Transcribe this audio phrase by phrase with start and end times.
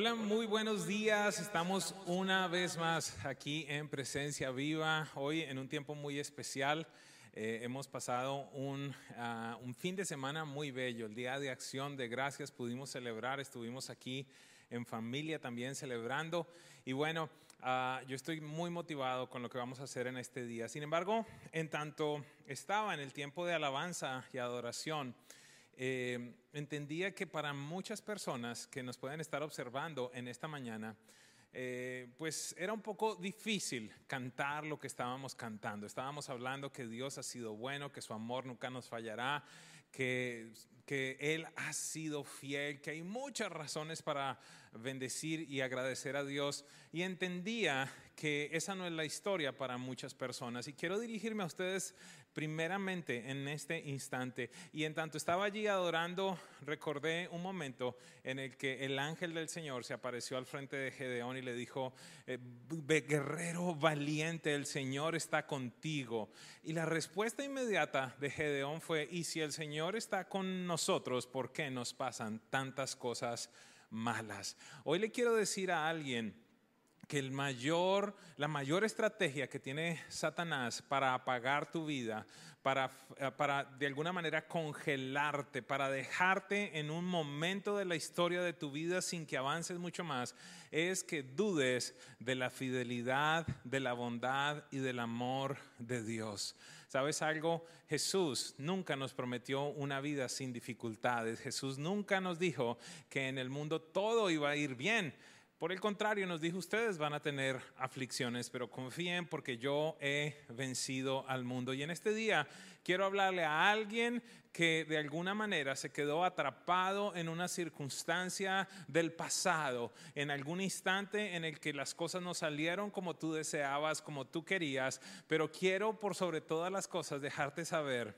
[0.00, 1.38] Hola, muy buenos días.
[1.40, 6.86] Estamos una vez más aquí en Presencia Viva, hoy en un tiempo muy especial.
[7.34, 11.98] Eh, hemos pasado un, ah, un fin de semana muy bello, el Día de Acción
[11.98, 14.26] de Gracias, pudimos celebrar, estuvimos aquí
[14.70, 16.46] en familia también celebrando.
[16.86, 17.28] Y bueno,
[17.60, 20.66] ah, yo estoy muy motivado con lo que vamos a hacer en este día.
[20.70, 25.14] Sin embargo, en tanto estaba en el tiempo de alabanza y adoración,
[25.82, 30.94] eh, entendía que para muchas personas que nos pueden estar observando en esta mañana,
[31.54, 35.86] eh, pues era un poco difícil cantar lo que estábamos cantando.
[35.86, 39.42] Estábamos hablando que Dios ha sido bueno, que su amor nunca nos fallará,
[39.90, 40.52] que,
[40.84, 44.38] que Él ha sido fiel, que hay muchas razones para
[44.72, 46.66] bendecir y agradecer a Dios.
[46.92, 50.68] Y entendía que esa no es la historia para muchas personas.
[50.68, 51.94] Y quiero dirigirme a ustedes
[52.40, 54.48] primeramente en este instante.
[54.72, 59.50] Y en tanto estaba allí adorando, recordé un momento en el que el ángel del
[59.50, 61.92] Señor se apareció al frente de Gedeón y le dijo,
[62.26, 62.38] eh,
[63.06, 66.30] guerrero valiente, el Señor está contigo.
[66.62, 71.52] Y la respuesta inmediata de Gedeón fue, y si el Señor está con nosotros, ¿por
[71.52, 73.50] qué nos pasan tantas cosas
[73.90, 74.56] malas?
[74.84, 76.39] Hoy le quiero decir a alguien,
[77.10, 82.24] que el mayor, la mayor estrategia que tiene Satanás para apagar tu vida,
[82.62, 88.42] para, eh, para de alguna manera congelarte, para dejarte en un momento de la historia
[88.42, 90.36] de tu vida sin que avances mucho más,
[90.70, 96.54] es que dudes de la fidelidad, de la bondad y del amor de Dios.
[96.86, 97.66] ¿Sabes algo?
[97.88, 101.40] Jesús nunca nos prometió una vida sin dificultades.
[101.40, 105.12] Jesús nunca nos dijo que en el mundo todo iba a ir bien.
[105.60, 110.34] Por el contrario, nos dijo, ustedes van a tener aflicciones, pero confíen porque yo he
[110.48, 111.74] vencido al mundo.
[111.74, 112.48] Y en este día
[112.82, 114.22] quiero hablarle a alguien
[114.54, 121.36] que de alguna manera se quedó atrapado en una circunstancia del pasado, en algún instante
[121.36, 126.00] en el que las cosas no salieron como tú deseabas, como tú querías, pero quiero
[126.00, 128.16] por sobre todas las cosas dejarte saber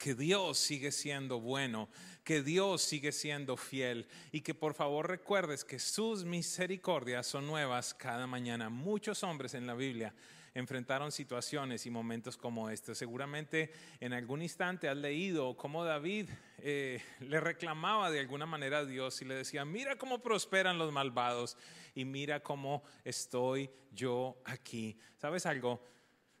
[0.00, 1.90] que Dios sigue siendo bueno,
[2.24, 7.92] que Dios sigue siendo fiel y que por favor recuerdes que sus misericordias son nuevas
[7.92, 8.70] cada mañana.
[8.70, 10.14] Muchos hombres en la Biblia
[10.54, 12.94] enfrentaron situaciones y momentos como este.
[12.94, 18.86] Seguramente en algún instante has leído cómo David eh, le reclamaba de alguna manera a
[18.86, 21.58] Dios y le decía, mira cómo prosperan los malvados
[21.94, 24.96] y mira cómo estoy yo aquí.
[25.18, 25.84] ¿Sabes algo?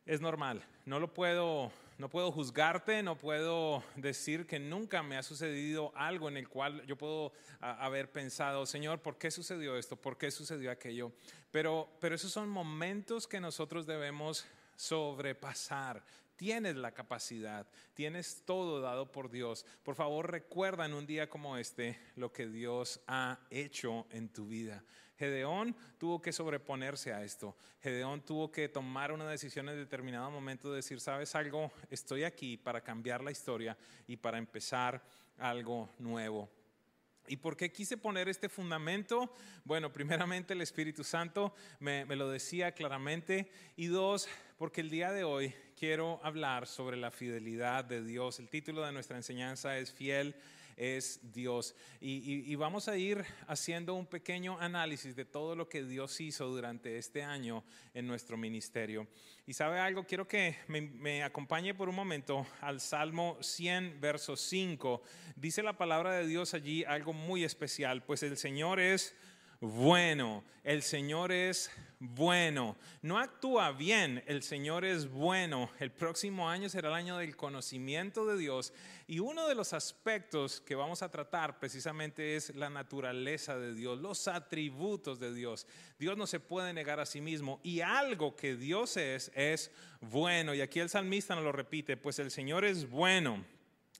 [0.06, 1.70] Es normal, no lo puedo
[2.00, 6.82] no puedo juzgarte, no puedo decir que nunca me ha sucedido algo en el cual
[6.86, 9.96] yo puedo haber pensado, Señor, ¿por qué sucedió esto?
[9.96, 11.12] ¿Por qué sucedió aquello?
[11.50, 14.46] Pero, pero esos son momentos que nosotros debemos
[14.76, 16.02] sobrepasar.
[16.36, 19.66] Tienes la capacidad, tienes todo dado por Dios.
[19.82, 24.46] Por favor, recuerda en un día como este lo que Dios ha hecho en tu
[24.46, 24.82] vida.
[25.20, 27.54] Gedeón tuvo que sobreponerse a esto.
[27.82, 31.70] Gedeón tuvo que tomar una decisión en determinado momento de decir, ¿sabes algo?
[31.90, 33.76] Estoy aquí para cambiar la historia
[34.06, 35.02] y para empezar
[35.36, 36.48] algo nuevo.
[37.28, 39.30] ¿Y por qué quise poner este fundamento?
[39.62, 43.50] Bueno, primeramente el Espíritu Santo me, me, lo decía claramente.
[43.76, 44.26] Y dos,
[44.56, 48.40] porque el día de hoy quiero hablar sobre la fidelidad de Dios.
[48.40, 50.34] El título de nuestra enseñanza es Fiel
[50.80, 51.76] es Dios.
[52.00, 56.96] Y, vamos a ir haciendo un pequeño análisis de todo lo que Dios hizo durante
[56.96, 59.06] este año en nuestro ministerio.
[59.46, 64.36] Y sabe algo, quiero que me, me acompañe por un momento al Salmo 100, verso
[64.36, 65.02] 5.
[65.36, 69.14] Dice la palabra de Dios allí algo muy especial, pues el Señor es
[69.60, 72.78] bueno, el Señor es bueno.
[73.02, 75.70] No actúa bien, el Señor es bueno.
[75.78, 78.72] El próximo año será el año del conocimiento de Dios
[79.06, 84.00] y uno de los aspectos que vamos a tratar precisamente es la naturaleza de Dios,
[84.00, 85.66] los atributos de Dios.
[85.98, 89.70] Dios no se puede negar a sí mismo y algo que Dios es es
[90.00, 90.54] bueno.
[90.54, 93.44] Y aquí el salmista nos lo repite, pues el Señor es bueno.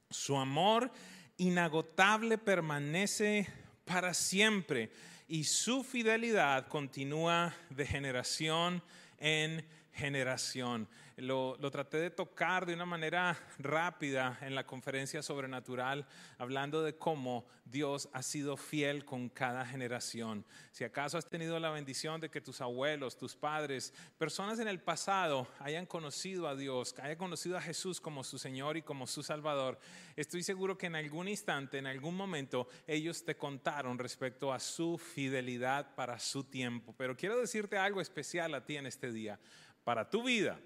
[0.09, 0.91] Su amor
[1.37, 3.47] inagotable permanece
[3.85, 4.91] para siempre
[5.31, 8.83] y su fidelidad continúa de generación
[9.21, 9.65] en
[10.01, 10.89] generación
[11.21, 16.07] lo, traté de tocar de una manera rápida en la conferencia sobrenatural,
[16.39, 20.45] hablando de cómo Dios ha sido fiel con cada generación.
[20.73, 24.81] Si acaso has tenido la bendición de que tus abuelos, tus padres, personas en el
[24.81, 29.23] pasado hayan conocido a Dios, hayan conocido a Jesús como su Señor y como su
[29.23, 29.79] Salvador,
[30.17, 34.99] estoy seguro que en algún instante, en algún momento, ellos te contaron respecto a su
[34.99, 36.95] fidelidad para su tiempo.
[36.97, 39.39] Pero quiero decirte algo especial a ti en este día.
[39.91, 40.57] Para tu vida,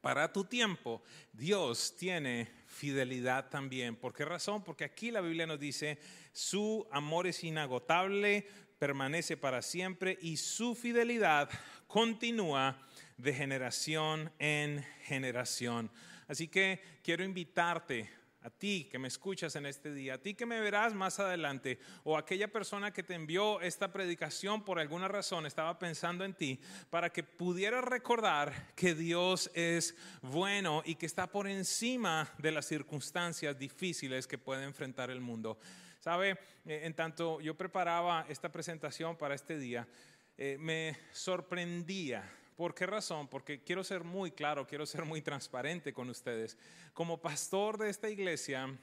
[0.00, 1.02] para tu tiempo,
[1.34, 3.94] Dios tiene fidelidad también.
[3.94, 4.64] ¿Por qué razón?
[4.64, 5.98] Porque aquí la Biblia nos dice,
[6.32, 8.48] su amor es inagotable,
[8.78, 11.50] permanece para siempre y su fidelidad
[11.86, 15.90] continúa de generación en generación.
[16.26, 18.08] Así que quiero invitarte
[18.48, 21.78] a ti que me escuchas en este día, a ti que me verás más adelante,
[22.02, 26.58] o aquella persona que te envió esta predicación por alguna razón estaba pensando en ti,
[26.88, 32.64] para que pudieras recordar que Dios es bueno y que está por encima de las
[32.66, 35.58] circunstancias difíciles que puede enfrentar el mundo.
[36.00, 39.86] Sabe, eh, en tanto yo preparaba esta presentación para este día,
[40.38, 43.28] eh, me sorprendía ¿Por qué razón?
[43.28, 46.58] Porque quiero ser muy claro, quiero ser muy transparente con ustedes.
[46.92, 48.76] Como pastor de esta iglesia,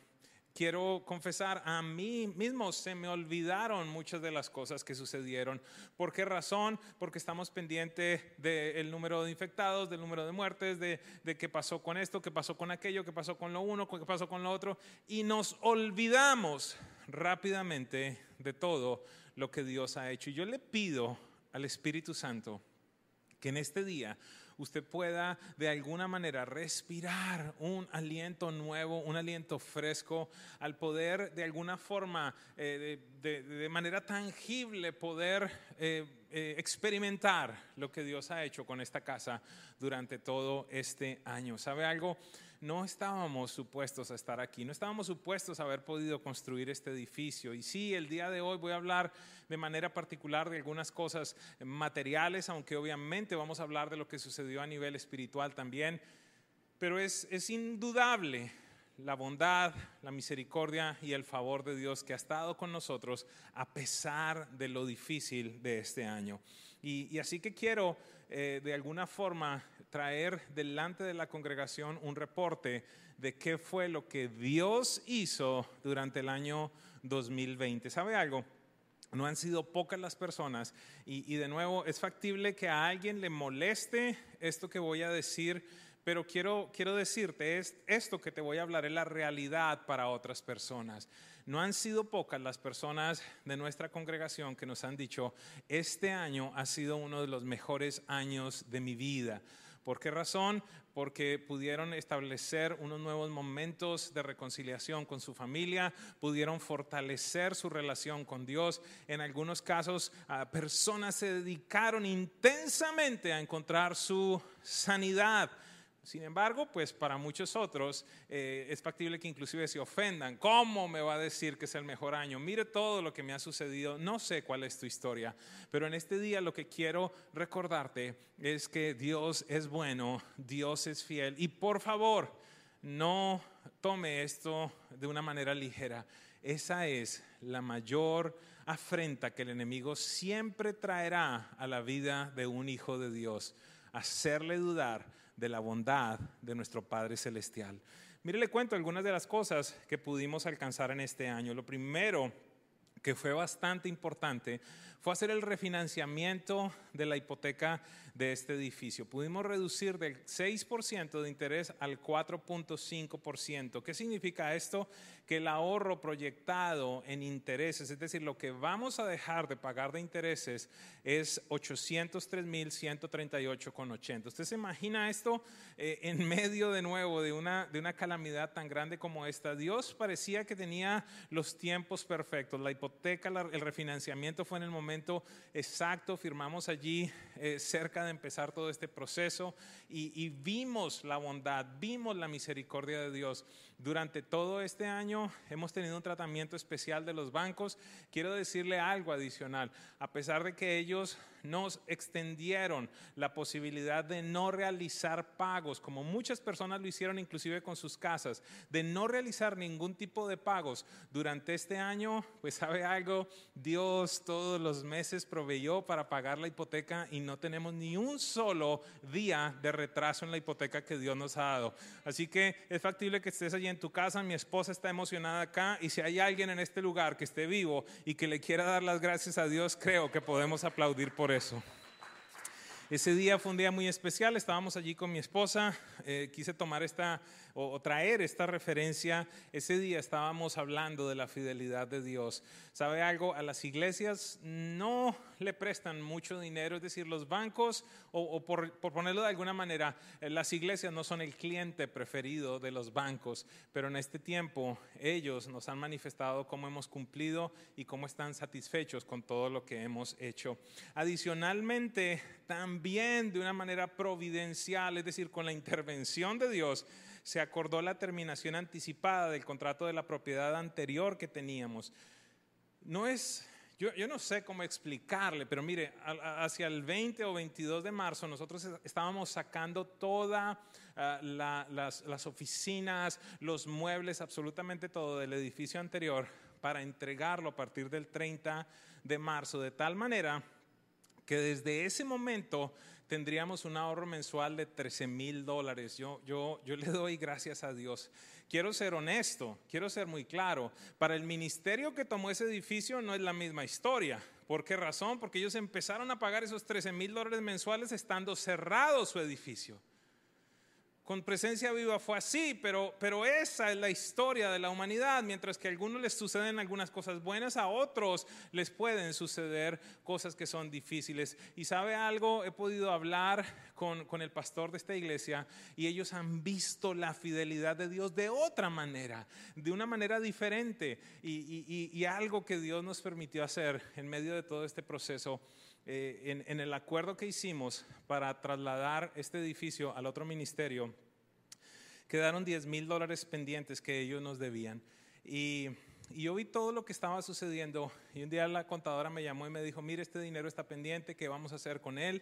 [0.54, 5.62] quiero confesar, a mí mismo se me olvidaron muchas de las cosas que sucedieron.
[5.98, 6.80] ¿Por qué razón?
[6.98, 10.98] Porque estamos pendientes del número de infectados, del número de muertes, de,
[11.38, 14.30] qué pasó con esto, qué pasó con aquello, qué pasó con lo uno, qué pasó
[14.30, 14.78] con lo otro.
[15.06, 16.78] Y nos olvidamos
[17.10, 19.04] rápidamente de todo
[19.36, 20.30] lo que Dios ha hecho.
[20.30, 21.18] Y yo le pido
[21.52, 22.62] al Espíritu Santo
[23.40, 24.18] que en este día
[24.58, 30.30] usted pueda de alguna manera respirar un aliento nuevo, un aliento fresco,
[30.60, 38.04] al poder de alguna forma, eh, de, manera tangible, poder eh, eh, experimentar lo que
[38.04, 39.42] Dios ha hecho con esta casa
[39.80, 41.58] durante todo este año.
[41.58, 42.18] ¿Sabe algo?
[42.62, 47.54] No estábamos supuestos a estar aquí, no estábamos supuestos a haber podido construir este edificio.
[47.54, 49.12] Y sí, el día de hoy voy a hablar
[49.50, 54.20] de manera particular de algunas cosas materiales, aunque obviamente vamos a hablar de lo que
[54.20, 56.02] sucedió a nivel espiritual también.
[56.80, 58.52] Pero es, es indudable
[58.98, 63.74] la bondad, la misericordia y el favor de Dios que ha estado con nosotros a
[63.74, 66.40] pesar de lo difícil de este año.
[66.82, 67.98] Y, así que quiero
[68.30, 69.64] eh, de alguna forma
[69.96, 72.84] traer delante de la congregación un reporte
[73.18, 76.70] de qué fue lo que Dios hizo durante el año
[77.04, 77.90] 2020.
[77.90, 78.44] ¿Sabe algo?
[79.14, 80.74] No han sido pocas las personas
[81.06, 85.66] y, de nuevo es factible que a alguien le moleste esto que voy a decir
[86.04, 90.10] pero quiero, quiero decirte, es, esto que te voy a hablar es la realidad para
[90.10, 91.10] otras personas.
[91.48, 95.34] No han sido pocas las personas de nuestra congregación que nos han dicho,
[95.68, 99.42] este año ha sido uno de los mejores años de mi vida.
[99.86, 100.64] ¿Por qué razón?
[100.96, 108.26] Porque pudieron establecer unos nuevos momentos de reconciliación con su familia, pudieron fortalecer su relación
[108.26, 108.82] con Dios.
[109.08, 110.12] En algunos casos,
[110.52, 115.52] personas se dedicaron intensamente a encontrar su sanidad
[116.06, 120.38] sin embargo, pues para muchos otros eh, es factible que inclusive se ofendan.
[120.38, 122.40] ¿Cómo me va a decir que es el mejor año?
[122.40, 123.98] Mire todo lo que me ha sucedido.
[123.98, 125.36] No sé cuál es tu historia,
[125.72, 131.04] pero en este día lo que quiero recordarte es que Dios es bueno, Dios es
[131.04, 131.34] fiel.
[131.40, 132.32] Y por favor,
[132.84, 133.42] no
[133.82, 136.06] tome esto de una manera ligera.
[136.44, 138.38] Esa es la mayor
[138.68, 143.56] afrenta que el enemigo siempre traerá a la vida de un hijo de Dios.
[143.92, 147.82] Hacerle dudar de la bondad de nuestro Padre Celestial.
[148.24, 151.54] Mire, le cuento algunas de las cosas que pudimos alcanzar en este año.
[151.54, 152.32] Lo primero
[153.06, 154.60] que fue bastante importante
[155.00, 157.84] fue hacer el refinanciamiento de la hipoteca
[158.16, 159.06] de este edificio.
[159.06, 163.84] Pudimos reducir del 6% de interés al 4.5%.
[163.84, 164.90] ¿Qué significa esto?
[165.28, 169.92] Que el ahorro proyectado en intereses, es decir, lo que vamos a dejar de pagar
[169.92, 170.70] de intereses
[171.04, 174.28] es 803.138,80.
[174.28, 175.44] ¿Usted se imagina esto
[175.78, 179.56] eh, en medio de nuevo de una, de una calamidad tan grande como esta?
[179.56, 182.62] Dios parecía que tenía los tiempos perfectos.
[182.62, 185.24] La hipoteca, el refinanciamiento fue en el momento
[185.54, 186.18] exacto.
[186.18, 189.56] Firmamos allí eh, cerca de empezar todo este proceso
[189.90, 193.46] y, vimos la bondad, vimos la misericordia de Dios.
[193.78, 197.78] Durante todo este año hemos tenido un tratamiento especial de los bancos.
[198.12, 199.72] Quiero decirle algo adicional.
[200.00, 206.42] A pesar de que ellos nos extendieron la posibilidad de no realizar pagos, como muchas
[206.42, 211.54] personas lo hicieron inclusive con sus casas, de no realizar ningún tipo de pagos durante
[211.54, 217.20] este año, pues sabe algo, Dios todos los meses proveyó para pagar la hipoteca y
[217.20, 221.44] no tenemos ni un solo día de retraso en la hipoteca que Dios nos ha
[221.44, 221.76] dado.
[222.04, 225.78] Así que es factible que estés allí en tu casa, mi esposa está emocionada acá
[225.82, 228.84] y si hay alguien en este lugar que esté vivo y que le quiera dar
[228.84, 231.62] las gracias a Dios, creo que podemos aplaudir por eso.
[232.96, 236.82] Ese día fue un día muy especial, estábamos allí con mi esposa, eh, quise tomar
[236.82, 237.22] esta
[237.54, 239.28] o, traer esta referencia.
[239.52, 242.44] Ese día estábamos hablando de la fidelidad de Dios.
[242.72, 243.34] ¿Sabe algo?
[243.34, 249.22] A las iglesias no le prestan mucho dinero, es decir, los bancos, o, por, ponerlo
[249.22, 253.90] de alguna manera, eh, las iglesias no son el cliente preferido de los bancos, pero
[253.90, 259.24] en este tiempo ellos nos han manifestado cómo hemos cumplido y cómo están satisfechos con
[259.24, 260.58] todo lo que hemos hecho.
[260.94, 266.86] Adicionalmente, también de una manera providencial, es decir, con la intervención de Dios,
[267.24, 271.92] se acordó la terminación anticipada del contrato de la propiedad anterior que teníamos.
[272.82, 273.50] No es,
[273.80, 278.70] yo, no sé cómo explicarle, pero mire, hacia el 20 o 22 de marzo nosotros
[278.84, 280.56] estábamos sacando todas
[280.96, 286.28] ah, las, las oficinas, los muebles, absolutamente todo del edificio anterior
[286.62, 288.68] para entregarlo a partir del 30
[289.04, 290.44] de marzo, de tal manera
[291.26, 292.74] que desde ese momento
[293.08, 295.98] tendríamos un ahorro mensual de 13 mil dólares.
[295.98, 298.10] Yo, yo, yo le doy gracias a Dios.
[298.50, 300.72] Quiero ser honesto, quiero ser muy claro.
[300.98, 304.22] Para el ministerio que tomó ese edificio no es la misma historia.
[304.48, 305.20] ¿Por qué razón?
[305.20, 309.80] Porque ellos empezaron a pagar esos 13 mil dólares mensuales estando cerrado su edificio
[311.06, 315.22] con presencia viva fue así, pero, pero esa es la historia de la humanidad.
[315.22, 320.36] Mientras que a algunos les suceden algunas cosas buenas, a otros les pueden suceder cosas
[320.36, 321.38] que son difíciles.
[321.56, 326.14] Y sabe algo, he podido hablar con, con el pastor de esta iglesia y ellos
[326.14, 331.00] han visto la fidelidad de Dios de otra manera, de una manera diferente.
[331.22, 335.42] Y, y, algo que Dios nos permitió hacer en medio de todo este proceso.
[335.86, 340.94] Eh, en, en, el acuerdo que hicimos para trasladar este edificio al otro ministerio,
[342.08, 344.82] quedaron 10 mil dólares pendientes que ellos nos debían.
[345.24, 345.70] Y,
[346.12, 349.50] yo vi todo lo que estaba sucediendo y un día la contadora me llamó y
[349.50, 352.22] me dijo, mire, este dinero está pendiente, ¿qué vamos a hacer con él?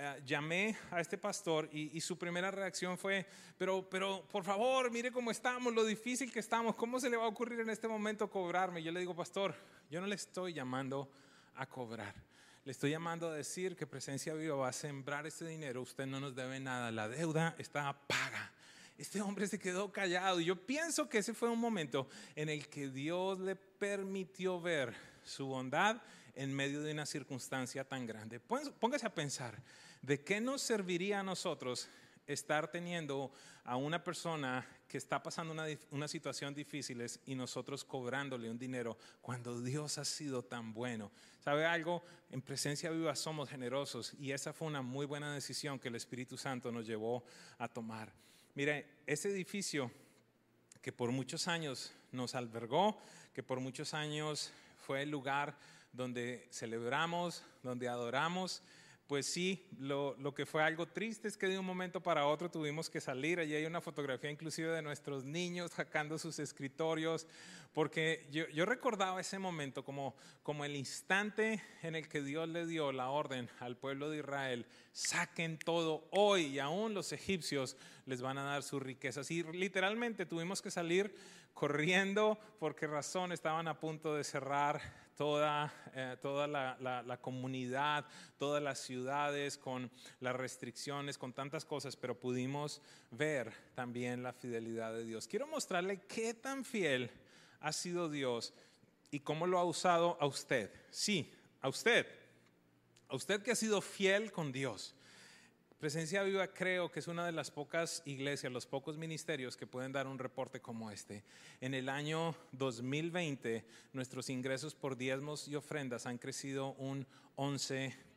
[0.00, 3.26] Eh, llamé a este pastor y, su primera reacción fue,
[3.56, 7.24] pero, pero por favor, mire cómo estamos, lo difícil que estamos, ¿cómo se le va
[7.24, 8.80] a ocurrir en este momento cobrarme?
[8.80, 9.56] Yo le digo, pastor,
[9.90, 11.10] yo no le estoy llamando
[11.56, 12.14] a cobrar.
[12.64, 15.82] Le estoy llamando a decir que Presencia Viva va a sembrar ese dinero.
[15.82, 16.92] Usted no nos debe nada.
[16.92, 18.52] La deuda está paga
[18.98, 20.40] este hombre se quedó callado.
[20.40, 24.92] Y yo pienso que ese fue un momento en el que Dios le permitió ver
[25.24, 26.02] su bondad
[26.34, 28.40] en medio de una circunstancia tan grande.
[28.40, 29.60] Póngase a pensar,
[30.02, 31.88] ¿de qué nos serviría a nosotros
[32.28, 33.32] estar teniendo
[33.64, 35.54] a una persona que está pasando
[35.90, 41.10] una, situación difícil y nosotros cobrándole un dinero cuando Dios ha sido tan bueno.
[41.40, 42.02] ¿Sabe algo?
[42.30, 46.38] En presencia viva somos generosos y esa fue una muy buena decisión que el Espíritu
[46.38, 47.24] Santo nos llevó
[47.58, 48.12] a tomar.
[48.54, 49.90] Mire, ese edificio
[50.80, 52.98] que por muchos años nos albergó,
[53.34, 54.50] que por muchos años
[54.86, 55.58] fue el lugar
[55.92, 58.62] donde celebramos, donde adoramos,
[59.08, 62.90] pues sí, lo, que fue algo triste es que de un momento para otro tuvimos
[62.90, 63.40] que salir.
[63.40, 67.26] Allí hay una fotografía inclusive de nuestros niños sacando sus escritorios,
[67.72, 72.92] porque yo, recordaba ese momento como, como el instante en el que Dios le dio
[72.92, 78.36] la orden al pueblo de Israel, saquen todo hoy y aún los egipcios les van
[78.36, 79.30] a dar sus riquezas.
[79.30, 81.16] Y literalmente tuvimos que salir
[81.54, 88.06] corriendo porque razón estaban a punto de cerrar toda, eh, toda la, comunidad,
[88.38, 94.94] todas las ciudades, con las restricciones, con tantas cosas, pero pudimos ver también la fidelidad
[94.94, 95.26] de Dios.
[95.26, 97.10] Quiero mostrarle qué tan fiel
[97.58, 98.54] ha sido Dios
[99.10, 100.70] y cómo lo ha usado a usted.
[100.90, 102.06] Sí, a usted.
[103.08, 104.94] A usted que ha sido fiel con Dios.
[105.78, 109.92] Presencia Viva creo que es una de las pocas iglesias, los pocos ministerios que pueden
[109.92, 111.22] dar un reporte como este.
[111.60, 117.06] En el año 2020 nuestros ingresos por diezmos y ofrendas han crecido un
[117.36, 118.07] 11%.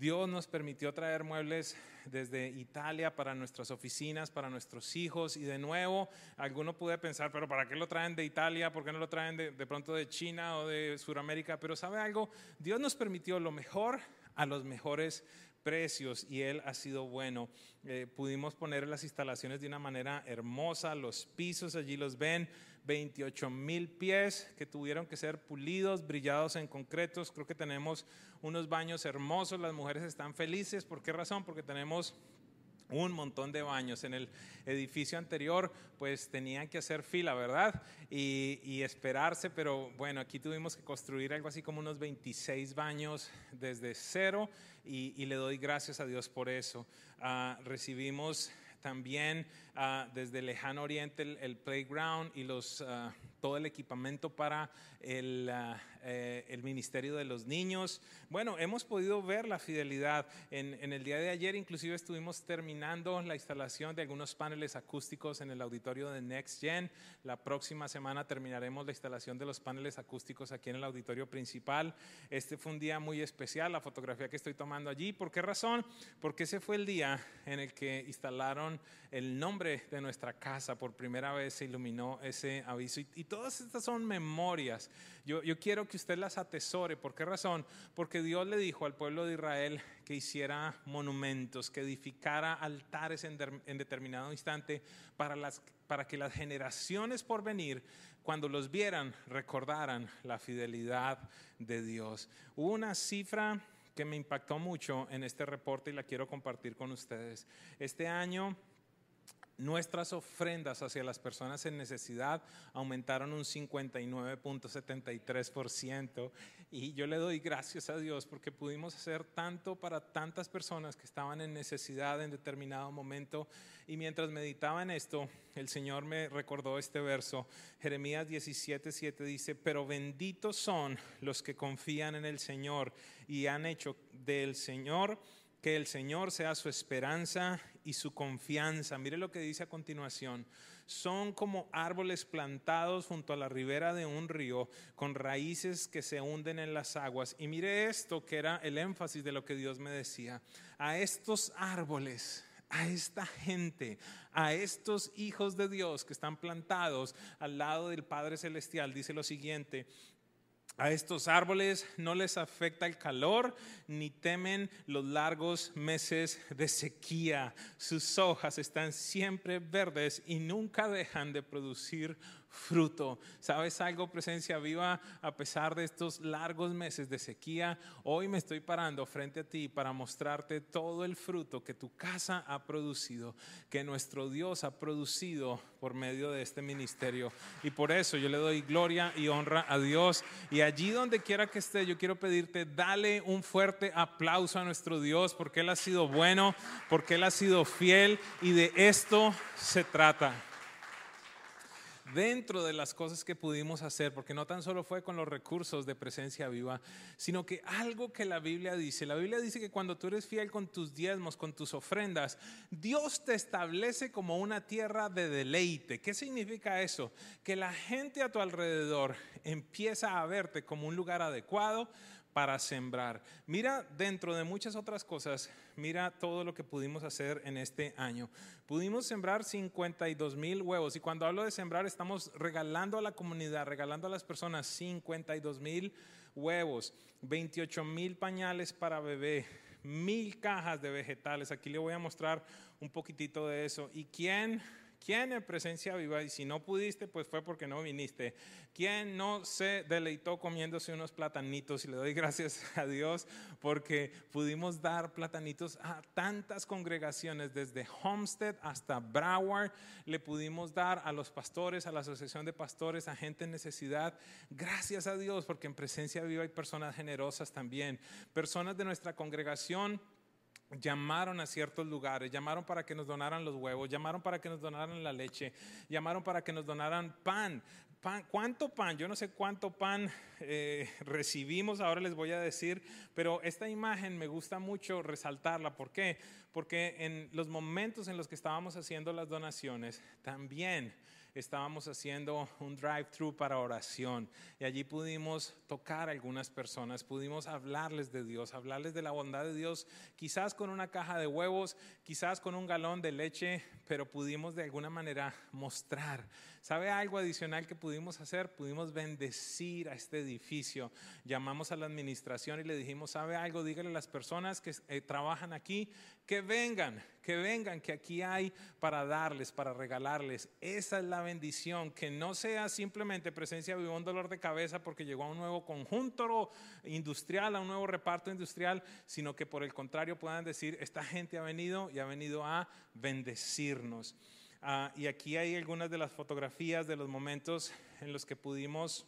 [0.00, 1.76] Dios nos permitió traer muebles
[2.06, 5.36] desde Italia para nuestras oficinas, para nuestros hijos.
[5.36, 6.08] Y de nuevo,
[6.38, 8.72] alguno puede pensar, pero ¿para qué lo traen de Italia?
[8.72, 11.60] ¿Por qué no lo traen de, pronto de China o de Sudamérica?
[11.60, 12.30] Pero ¿sabe algo?
[12.58, 14.00] Dios nos permitió lo mejor
[14.36, 15.22] a los mejores
[15.62, 17.50] precios y Él ha sido bueno.
[17.84, 22.48] Eh, pudimos poner las instalaciones de una manera hermosa, los pisos allí los ven,
[22.90, 27.30] 28 mil pies que tuvieron que ser pulidos, brillados en concretos.
[27.30, 28.04] Creo que tenemos
[28.42, 30.84] unos baños hermosos, las mujeres están felices.
[30.84, 31.44] ¿Por qué razón?
[31.44, 32.16] Porque tenemos
[32.88, 34.02] un montón de baños.
[34.02, 34.28] En el
[34.66, 37.80] edificio anterior, pues tenían que hacer fila, ¿verdad?
[38.10, 43.94] Y, esperarse, pero bueno, aquí tuvimos que construir algo así como unos 26 baños desde
[43.94, 44.50] cero
[44.84, 46.88] y, le doy gracias a Dios por eso.
[47.20, 53.66] Ah, recibimos también ah, desde el lejano oriente el, playground y los, ah, todo el
[53.66, 55.50] equipamiento para el,
[56.02, 58.00] eh, el Ministerio de los Niños.
[58.28, 60.26] Bueno, hemos podido ver la fidelidad.
[60.50, 65.40] En, en, el día de ayer inclusive estuvimos terminando la instalación de algunos paneles acústicos
[65.40, 66.90] en el auditorio de Next Gen.
[67.24, 71.94] La próxima semana terminaremos la instalación de los paneles acústicos aquí en el auditorio principal.
[72.28, 75.12] Este fue un día muy especial, la fotografía que estoy tomando allí.
[75.12, 75.84] ¿Por qué razón?
[76.20, 80.78] Porque ese fue el día en el que instalaron el nombre de nuestra casa.
[80.78, 83.00] Por primera vez se iluminó ese aviso.
[83.00, 84.90] Y todas estas son memorias.
[85.24, 86.96] Yo, yo quiero que usted las atesore.
[86.96, 87.64] ¿Por qué razón?
[87.94, 93.38] Porque Dios le dijo al pueblo de Israel que hiciera monumentos, que edificara altares en,
[93.38, 94.82] determinado instante
[95.16, 97.82] para, las, para que las generaciones por venir,
[98.24, 101.18] cuando los vieran, recordaran la fidelidad
[101.58, 102.28] de Dios.
[102.56, 103.60] Hubo una cifra
[103.94, 107.46] que me impactó mucho en este reporte y la quiero compartir con ustedes.
[107.78, 108.56] Este año
[109.60, 112.42] nuestras ofrendas hacia las personas en necesidad
[112.72, 116.30] aumentaron un 59.73%
[116.70, 121.04] y yo le doy gracias a Dios porque pudimos hacer tanto para tantas personas que
[121.04, 123.48] estaban en necesidad en determinado momento.
[123.86, 127.46] Y mientras meditaba en esto, el Señor me recordó este verso,
[127.80, 132.94] Jeremías 17:7 dice, pero benditos son los que confían en el Señor
[133.28, 135.18] y han hecho del Señor
[135.60, 138.98] que el Señor sea su esperanza y su confianza.
[138.98, 140.46] Mire lo que dice a continuación.
[140.86, 146.20] Son como árboles plantados junto a la ribera de un río, con raíces que se
[146.20, 147.36] hunden en las aguas.
[147.38, 150.42] Y mire esto que era el énfasis de lo que Dios me decía.
[150.78, 153.98] A estos árboles, a esta gente,
[154.32, 159.22] a estos hijos de Dios que están plantados al lado del Padre Celestial, dice lo
[159.22, 159.86] siguiente,
[160.76, 163.54] A estos árboles no les afecta el calor
[163.86, 167.54] ni temen los largos meses de sequía.
[167.76, 172.16] Sus hojas están siempre verdes y nunca dejan de producir
[172.50, 173.18] fruto.
[173.38, 175.00] ¿Sabes algo, presencia viva?
[175.22, 179.68] A pesar de estos largos meses de sequía, hoy me estoy parando frente a ti
[179.68, 183.34] para mostrarte todo el fruto que tu casa ha producido,
[183.70, 187.32] que nuestro Dios ha producido por medio de este ministerio.
[187.62, 190.24] Y por eso yo le doy gloria y honra a Dios.
[190.50, 195.00] Y allí donde quiera que esté, yo quiero pedirte, dale un fuerte aplauso a nuestro
[195.00, 196.54] Dios porque Él ha sido bueno,
[196.88, 200.49] porque Él ha sido fiel y de esto se trata
[202.14, 205.86] dentro de las cosas que pudimos hacer, porque no tan solo fue con los recursos
[205.86, 206.80] de presencia viva,
[207.16, 210.50] sino que algo que la Biblia dice, la Biblia dice que cuando tú eres fiel
[210.50, 212.38] con tus diezmos, con tus ofrendas,
[212.70, 216.00] Dios te establece como una tierra de deleite.
[216.00, 217.12] ¿Qué significa eso?
[217.42, 221.88] Que la gente a tu alrededor empieza a verte como un lugar adecuado,
[222.32, 223.22] para sembrar.
[223.46, 228.30] Mira, dentro de muchas otras cosas, mira todo lo que pudimos hacer en este año.
[228.66, 233.66] Pudimos sembrar 52 mil huevos y cuando hablo de sembrar estamos regalando a la comunidad,
[233.66, 235.92] regalando a las personas 52 mil
[236.34, 239.46] huevos, 28 mil pañales para bebé,
[239.82, 241.50] mil cajas de vegetales.
[241.50, 242.44] Aquí le voy a mostrar
[242.80, 243.90] un poquitito de eso.
[243.92, 244.62] ¿Y quién
[245.04, 246.22] ¿Quién en presencia viva?
[246.22, 248.34] Y si no pudiste, pues fue porque no viniste.
[248.74, 251.86] ¿Quién no se deleitó comiéndose unos platanitos?
[251.86, 253.26] Y le doy gracias a Dios
[253.60, 259.72] porque pudimos dar platanitos a tantas congregaciones, desde Homestead hasta Broward.
[260.04, 264.18] Le pudimos dar a los pastores, a la asociación de pastores, a gente en necesidad.
[264.50, 267.98] Gracias a Dios porque en presencia viva hay personas generosas también.
[268.34, 270.00] Personas de nuestra congregación
[270.78, 274.60] llamaron a ciertos lugares, llamaron para que nos donaran los huevos, llamaron para que nos
[274.60, 275.52] donaran la leche,
[275.88, 277.62] llamaron para que nos donaran pan.
[278.00, 278.96] pan ¿Cuánto pan?
[278.96, 282.82] Yo no sé cuánto pan eh, recibimos, ahora les voy a decir,
[283.14, 285.74] pero esta imagen me gusta mucho resaltarla.
[285.74, 286.18] ¿Por qué?
[286.52, 290.94] Porque en los momentos en los que estábamos haciendo las donaciones, también
[291.34, 298.10] estábamos haciendo un drive-thru para oración y allí pudimos tocar a algunas personas, pudimos hablarles
[298.10, 302.40] de Dios, hablarles de la bondad de Dios, quizás con una caja de huevos, quizás
[302.40, 306.28] con un galón de leche, pero pudimos de alguna manera mostrar.
[306.60, 308.54] ¿Sabe algo adicional que pudimos hacer?
[308.54, 310.92] Pudimos bendecir a este edificio.
[311.24, 313.64] Llamamos a la administración y le dijimos, ¿sabe algo?
[313.64, 315.90] Dígale a las personas que eh, trabajan aquí
[316.30, 320.48] que vengan, que vengan, que aquí hay para darles, para regalarles.
[320.60, 325.04] Esa es la bendición, que no sea simplemente presencia viva un dolor de cabeza porque
[325.04, 326.52] llegó a un nuevo conjunto
[326.84, 331.36] industrial, a un nuevo reparto industrial, sino que por el contrario puedan decir, esta gente
[331.36, 334.14] ha venido y ha venido a bendecirnos.
[334.62, 339.06] Ah, y aquí hay algunas de las fotografías de los momentos en los que pudimos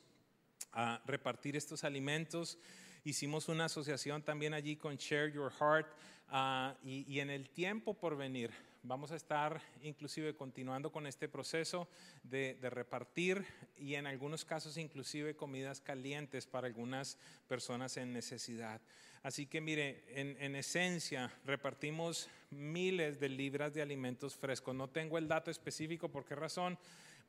[0.73, 2.59] ah, repartir estos alimentos.
[3.05, 5.89] Hicimos una asociación también allí con Share Your Heart
[6.35, 8.51] Ah, y, en el tiempo por venir
[8.83, 11.89] vamos a estar inclusive continuando con este proceso
[12.23, 13.45] de, repartir
[13.77, 18.81] y en algunos casos inclusive comidas calientes para algunas personas en necesidad.
[19.23, 24.75] Así que mire, en, en esencia repartimos miles de libras de alimentos frescos.
[24.75, 26.79] No tengo el dato específico, ¿por qué razón?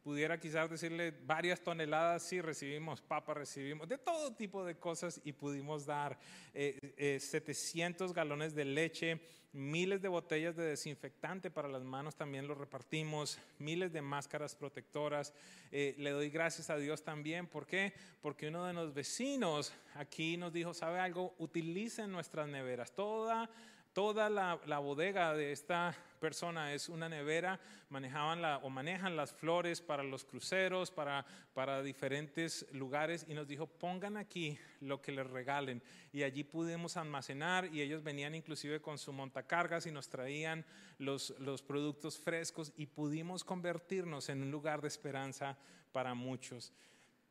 [0.03, 5.31] Pudiera quizás decirle varias toneladas, sí, recibimos papas, recibimos de todo tipo de cosas y
[5.31, 6.19] pudimos dar
[6.53, 9.21] 700 eh, eh, galones de leche,
[9.53, 15.33] miles de botellas de desinfectante para las manos también lo repartimos, miles de máscaras protectoras.
[15.71, 17.93] Eh, le doy gracias a Dios también, ¿por qué?
[18.21, 21.33] Porque uno de los vecinos aquí nos dijo, ¿sabe algo?
[21.37, 23.49] Utilicen nuestras neveras, toda
[23.93, 27.59] Toda la, bodega de esta persona es una nevera,
[27.89, 33.45] manejaban la, o manejan las flores para los cruceros, para, para diferentes lugares y nos
[33.45, 35.83] dijo, pongan aquí lo que les regalen.
[36.13, 40.63] Y allí pudimos almacenar y ellos venían inclusive con su montacargas y nos traían
[40.97, 45.57] los, los productos frescos y pudimos convertirnos en un lugar de esperanza
[45.91, 46.71] para muchos.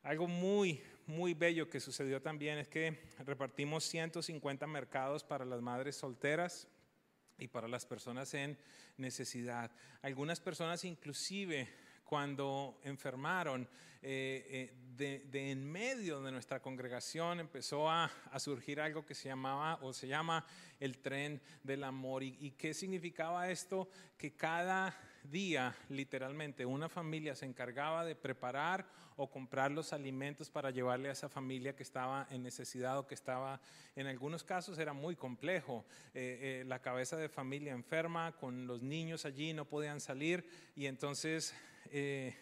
[0.02, 5.96] Algo muy, muy bello que sucedió también es que repartimos 150 mercados para las madres
[5.96, 6.68] solteras
[7.42, 8.56] y para las personas en
[8.96, 9.70] necesidad.
[10.02, 11.68] Algunas personas inclusive
[12.04, 13.68] cuando enfermaron,
[14.02, 19.78] eh, eh, de, en medio de nuestra congregación empezó a, surgir algo que se llamaba
[19.82, 20.44] o se llama
[20.78, 22.22] el tren del amor.
[22.22, 23.88] ¿Y, ¿Y qué significaba esto?
[24.18, 24.94] Que cada
[25.24, 31.12] día, literalmente, una familia se encargaba de preparar o comprar los alimentos para llevarle a
[31.12, 33.60] esa familia que estaba en necesidad o que estaba,
[33.94, 35.84] en algunos casos era muy complejo.
[36.14, 40.86] Eh, eh, la cabeza de familia enferma, con los niños allí, no podían salir y
[40.86, 41.54] entonces...
[41.90, 42.34] Eh,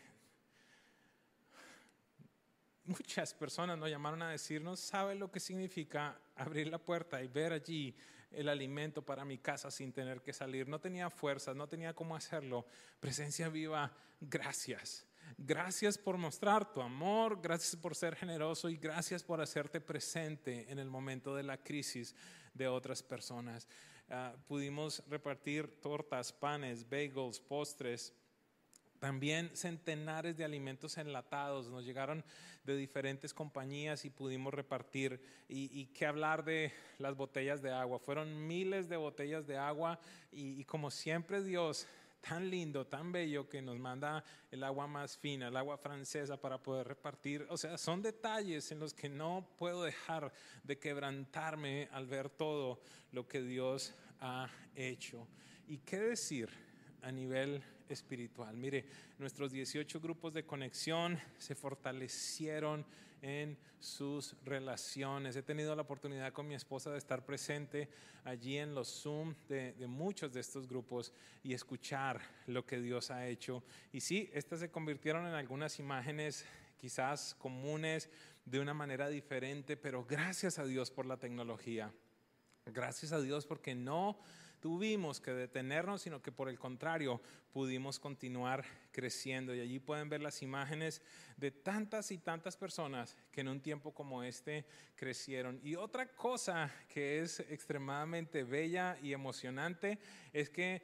[2.85, 7.53] muchas personas nos llamaron a decirnos, ¿sabe lo que significa abrir la puerta y ver
[7.53, 7.95] allí
[8.33, 10.69] el alimento para mi casa sin tener que salir?
[10.69, 12.67] No tenía fuerzas, no tenía cómo hacerlo.
[13.01, 15.07] Presencia viva, gracias.
[15.39, 20.79] Gracias por mostrar tu amor, gracias por ser generoso y gracias por hacerte presente en
[20.79, 22.15] el momento de la crisis
[22.55, 23.69] de otras personas.
[24.09, 28.13] Ah, pudimos repartir tortas, panes, bagels, postres,
[29.01, 32.23] también centenares de alimentos enlatados nos llegaron
[32.65, 35.21] de diferentes compañías y pudimos repartir.
[35.49, 37.99] Y, qué hablar de las botellas de agua.
[37.99, 39.99] Fueron miles de botellas de agua
[40.31, 41.87] y, como siempre Dios,
[42.21, 46.63] tan lindo, tan bello que nos manda el agua más fina, el agua francesa para
[46.63, 47.47] poder repartir.
[47.49, 50.31] O sea, son detalles en los que no puedo dejar
[50.63, 52.83] de quebrantarme al ver todo
[53.13, 55.27] lo que Dios ha hecho.
[55.67, 56.70] ¿Y qué decir
[57.03, 58.57] a nivel espiritual.
[58.57, 58.87] Mire,
[59.19, 62.85] nuestros 18 grupos de conexión se fortalecieron
[63.23, 65.37] en sus relaciones.
[65.37, 67.89] He tenido la oportunidad con mi esposa de estar presente
[68.25, 73.27] allí en los Zoom de, muchos de estos grupos y escuchar lo que Dios ha
[73.27, 73.63] hecho.
[73.93, 76.45] Y sí, estas se convirtieron en algunas imágenes
[76.77, 78.09] quizás comunes
[78.45, 81.93] de una manera diferente, pero gracias a Dios por la tecnología.
[82.67, 84.19] Gracias a Dios porque no
[84.61, 87.21] tuvimos que detenernos, sino que por el contrario
[87.53, 89.55] pudimos continuar creciendo.
[89.55, 91.03] Y allí pueden ver las imágenes
[91.37, 95.61] de tantas y tantas personas que en un tiempo como este crecieron.
[95.65, 99.99] Y otra cosa que es extremadamente bella y emocionante
[100.33, 100.83] es que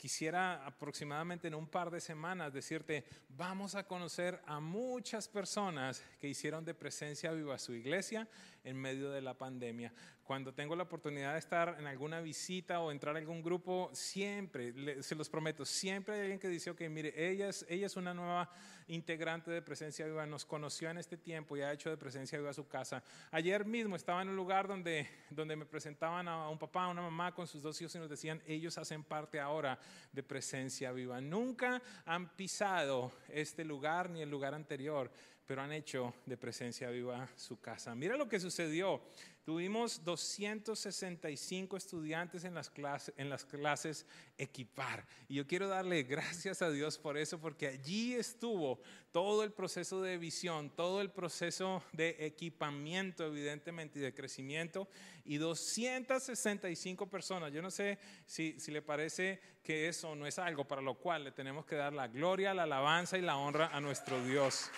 [0.00, 6.26] quisiera aproximadamente en un par de semanas decirte, vamos a conocer a muchas personas que
[6.26, 8.26] hicieron de presencia viva su iglesia
[8.64, 9.92] en medio de la pandemia.
[10.24, 15.02] Cuando tengo la oportunidad de estar en alguna visita o entrar a algún grupo, siempre,
[15.02, 18.14] se los prometo, siempre hay alguien que dice, ok, mire, ella es, ella es una
[18.14, 18.48] nueva
[18.86, 22.52] integrante de Presencia Viva, nos conoció en este tiempo y ha hecho de Presencia Viva
[22.52, 23.02] su casa.
[23.30, 27.02] Ayer mismo estaba en un lugar donde, donde me presentaban a un papá, a una
[27.02, 29.78] mamá con sus dos hijos y nos decían, ellos hacen parte ahora
[30.12, 31.20] de Presencia Viva.
[31.20, 35.10] Nunca han pisado este lugar ni el lugar anterior,
[35.50, 37.92] pero han hecho de Presencia Viva su casa.
[37.96, 39.02] Mira lo que sucedió.
[39.44, 44.06] Tuvimos 265 estudiantes en las, clases, en las clases
[44.38, 45.04] equipar.
[45.26, 50.00] Y yo quiero darle gracias a Dios por eso, porque allí estuvo todo el proceso
[50.00, 54.86] de visión, todo el proceso de equipamiento, evidentemente, y de crecimiento.
[55.24, 57.52] Y 265 personas.
[57.52, 61.24] Yo no sé si, si le parece que eso no es algo para lo cual
[61.24, 64.70] le tenemos que dar la gloria, la alabanza y la honra a nuestro Dios.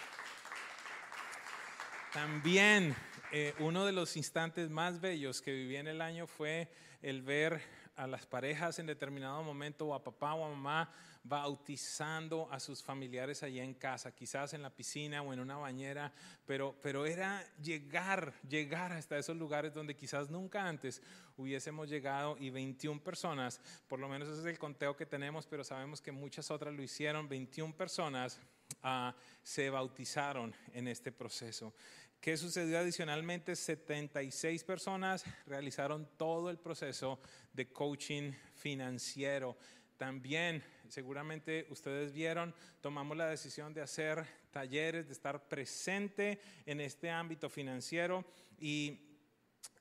[2.12, 2.94] También
[3.32, 6.70] eh, uno de los instantes más bellos que viví en el año fue
[7.00, 7.62] el ver
[7.96, 10.92] a las parejas en determinado momento o a papá o a mamá
[11.24, 16.12] bautizando a sus familiares allá en casa, quizás en la piscina o en una bañera,
[16.44, 21.00] pero, pero era llegar, llegar hasta esos lugares donde quizás nunca antes
[21.36, 25.64] hubiésemos llegado y 21 personas, por lo menos ese es el conteo que tenemos, pero
[25.64, 28.40] sabemos que muchas otras lo hicieron, 21 personas
[28.82, 31.72] ah, se bautizaron en este proceso.
[32.22, 33.56] ¿Qué sucedió adicionalmente?
[33.56, 37.18] 76 personas realizaron todo el proceso
[37.52, 39.56] de coaching financiero.
[39.96, 47.10] También, seguramente ustedes vieron, tomamos la decisión de hacer talleres, de estar presente en este
[47.10, 48.24] ámbito financiero
[48.56, 49.11] y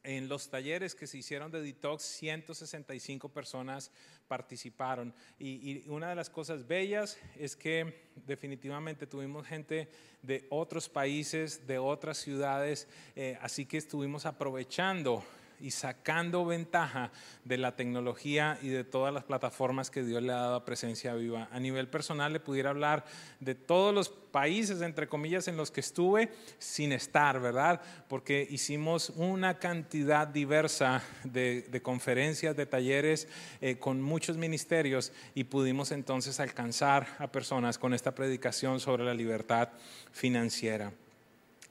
[0.03, 3.91] en los talleres que se hicieron de detox, 165 personas
[4.27, 5.13] participaron.
[5.37, 9.89] Y, una de las cosas bellas es que definitivamente tuvimos gente
[10.21, 15.23] de otros países, de otras ciudades, eh, así que estuvimos aprovechando
[15.61, 17.11] y sacando ventaja
[17.45, 21.13] de la tecnología y de todas las plataformas que Dios le ha dado a presencia
[21.13, 21.47] viva.
[21.51, 23.05] A nivel personal le pudiera hablar
[23.39, 27.81] de todos los países, entre comillas, en los que estuve sin estar, ¿verdad?
[28.07, 33.27] Porque hicimos una cantidad diversa de, conferencias, de talleres
[33.61, 39.13] eh, con muchos ministerios y pudimos entonces alcanzar a personas con esta predicación sobre la
[39.13, 39.69] libertad
[40.11, 40.91] financiera.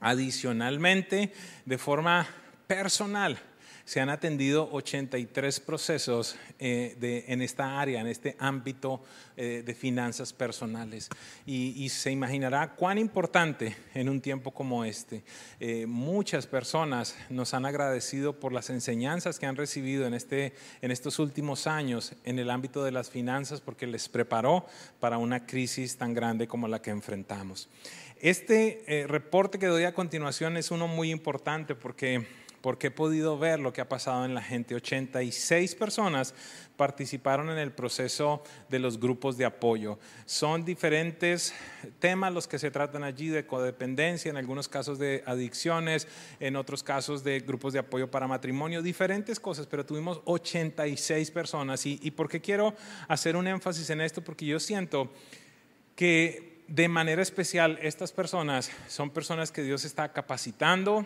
[0.01, 1.33] Adicionalmente,
[1.65, 2.27] de forma
[2.67, 3.39] personal,
[3.91, 9.03] se han atendido 83 procesos eh, en esta área, en este ámbito
[9.37, 11.09] eh, de finanzas personales.
[11.45, 15.25] Y, se imaginará cuán importante en un tiempo como este.
[15.59, 20.93] Eh, muchas personas nos han agradecido por las enseñanzas que han recibido en, este, en
[20.93, 24.67] estos últimos años en el ámbito de las finanzas porque les preparó
[25.01, 27.69] para una crisis tan grande como la que enfrentamos.
[28.21, 32.27] Este reporte que doy a continuación es uno muy importante porque
[32.61, 34.75] porque he podido ver lo que ha pasado en la gente.
[34.75, 36.35] 86 personas
[36.77, 39.99] participaron en el proceso de los grupos de apoyo.
[40.25, 41.55] Son diferentes
[41.99, 46.83] temas los que se tratan allí de codependencia, en algunos casos de adicciones, en otros
[46.83, 51.85] casos de grupos de apoyo para matrimonio, diferentes cosas, pero tuvimos 86 personas.
[51.85, 52.75] ¿Y, y por qué quiero
[53.09, 54.23] hacer un énfasis en esto?
[54.23, 55.13] Porque yo siento
[55.95, 61.05] que de manera especial estas personas son personas que Dios está capacitando,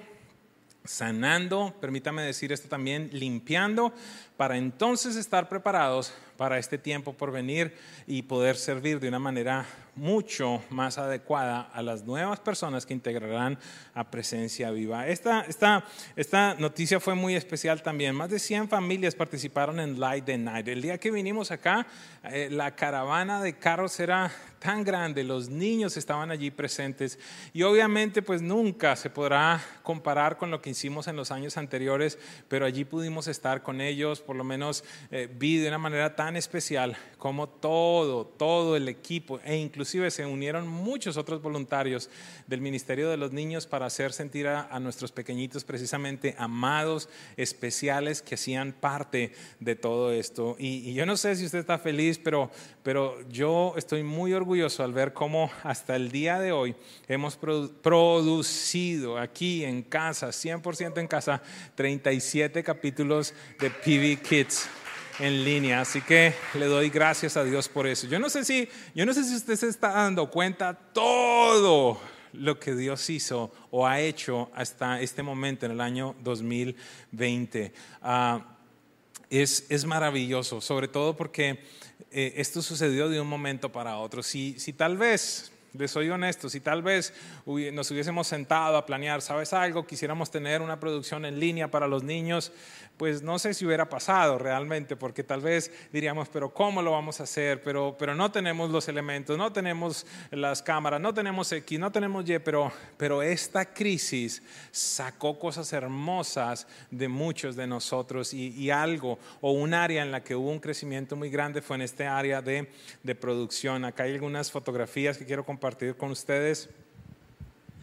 [0.84, 3.92] sanando, permítame decir esto también, limpiando,
[4.36, 7.74] para entonces estar preparados para este tiempo por venir
[8.06, 13.58] y poder servir de una manera mucho más adecuada a las nuevas personas que integrarán
[13.94, 15.06] a Presencia Viva.
[15.06, 15.84] Esta, esta,
[16.16, 18.14] esta noticia fue muy especial también.
[18.16, 20.66] Más de 100 familias participaron en Light the Night.
[20.66, 21.86] El día que vinimos acá,
[22.24, 27.18] eh, la caravana de carros era tan grande, los niños estaban allí presentes
[27.52, 32.18] y obviamente pues nunca se podrá comparar con lo que hicimos en los años anteriores,
[32.48, 36.36] pero allí pudimos estar con ellos, por lo menos eh, vi de una manera tan
[36.36, 42.10] especial como todo, todo el equipo e inclusive se unieron muchos otros voluntarios
[42.46, 48.34] del Ministerio de los Niños para hacer sentir a, nuestros pequeñitos precisamente amados, especiales, que
[48.34, 50.56] hacían parte de todo esto.
[50.58, 52.50] Y, yo no sé si usted está feliz, pero,
[52.82, 56.74] pero yo estoy muy orgulloso al ver cómo hasta el día de hoy
[57.08, 61.42] hemos producido aquí en casa, 100% en casa,
[61.74, 63.70] 37 capítulos de
[64.16, 64.68] Kids
[65.18, 65.80] en línea.
[65.80, 68.06] Así que le doy gracias a Dios por eso.
[68.06, 72.00] Yo no sé si, yo no sé si usted se está dando cuenta todo
[72.32, 77.72] lo que Dios hizo o ha hecho hasta este momento en el año 2020.
[78.02, 78.56] Ah,
[79.30, 81.64] es, es, maravilloso, sobre todo porque
[82.10, 84.22] eh, esto sucedió de un momento para otro.
[84.22, 87.12] Si, si tal vez les soy honesto, si tal vez
[87.72, 89.86] nos hubiésemos sentado a planear, ¿sabes algo?
[89.86, 92.52] Quisiéramos tener una producción en línea para los niños,
[92.96, 97.20] pues no sé si hubiera pasado realmente, porque tal vez diríamos, pero ¿cómo lo vamos
[97.20, 97.62] a hacer?
[97.62, 102.28] Pero, pero no tenemos los elementos, no tenemos las cámaras, no tenemos X, no tenemos
[102.28, 109.52] Y, pero, pero esta crisis sacó cosas hermosas de muchos de nosotros y, algo, o
[109.52, 112.70] un área en la que hubo un crecimiento muy grande fue en este área de,
[113.02, 113.84] de producción.
[113.84, 116.68] Acá hay algunas fotografías que quiero compartir con ustedes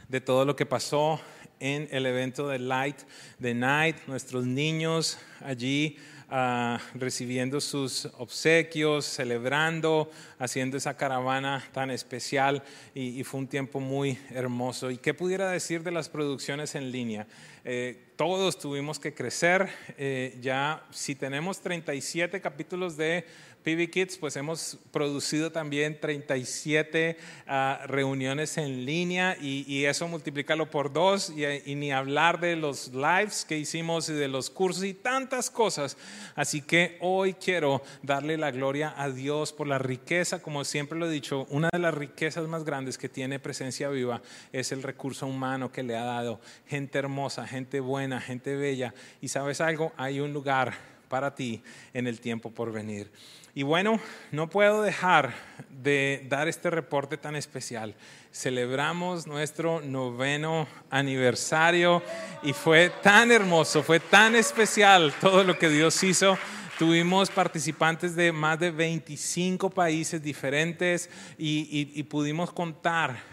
[0.08, 1.22] de todo lo que pasó
[1.62, 2.98] en el evento de Light
[3.40, 5.98] the Night, nuestros niños allí
[6.30, 12.64] ah, recibiendo sus obsequios, celebrando, haciendo esa caravana tan especial
[12.96, 14.90] y, fue un tiempo muy hermoso.
[14.90, 17.28] ¿Y qué pudiera decir de las producciones en línea?
[17.64, 23.26] Eh, todos tuvimos que crecer, eh, ya si tenemos 37 capítulos de
[23.64, 30.94] PB Kids, pues hemos producido también 37 ah, reuniones en línea y, eso multiplícalo por
[30.94, 35.50] dos y, ni hablar de los lives que hicimos y de los cursos y tantas
[35.50, 35.98] cosas.
[36.36, 41.08] Así que hoy quiero darle la gloria a Dios por la riqueza, como siempre lo
[41.08, 44.22] he dicho, una de las riquezas más grandes que tiene presencia viva
[44.52, 46.40] es el recurso humano que le ha dado.
[46.68, 48.94] Gente hermosa, gente buena, gente bella.
[49.22, 50.74] Y sabes algo, hay un lugar
[51.12, 51.62] para ti
[51.94, 53.12] en el tiempo por venir.
[53.54, 54.00] Y bueno,
[54.32, 55.34] no puedo dejar
[55.70, 57.96] de dar este reporte tan especial.
[58.32, 62.02] Celebramos nuestro noveno aniversario
[62.44, 66.38] y fue tan hermoso, fue tan especial todo lo que Dios hizo.
[66.80, 73.31] Tuvimos participantes de más de 25 países diferentes y, pudimos contar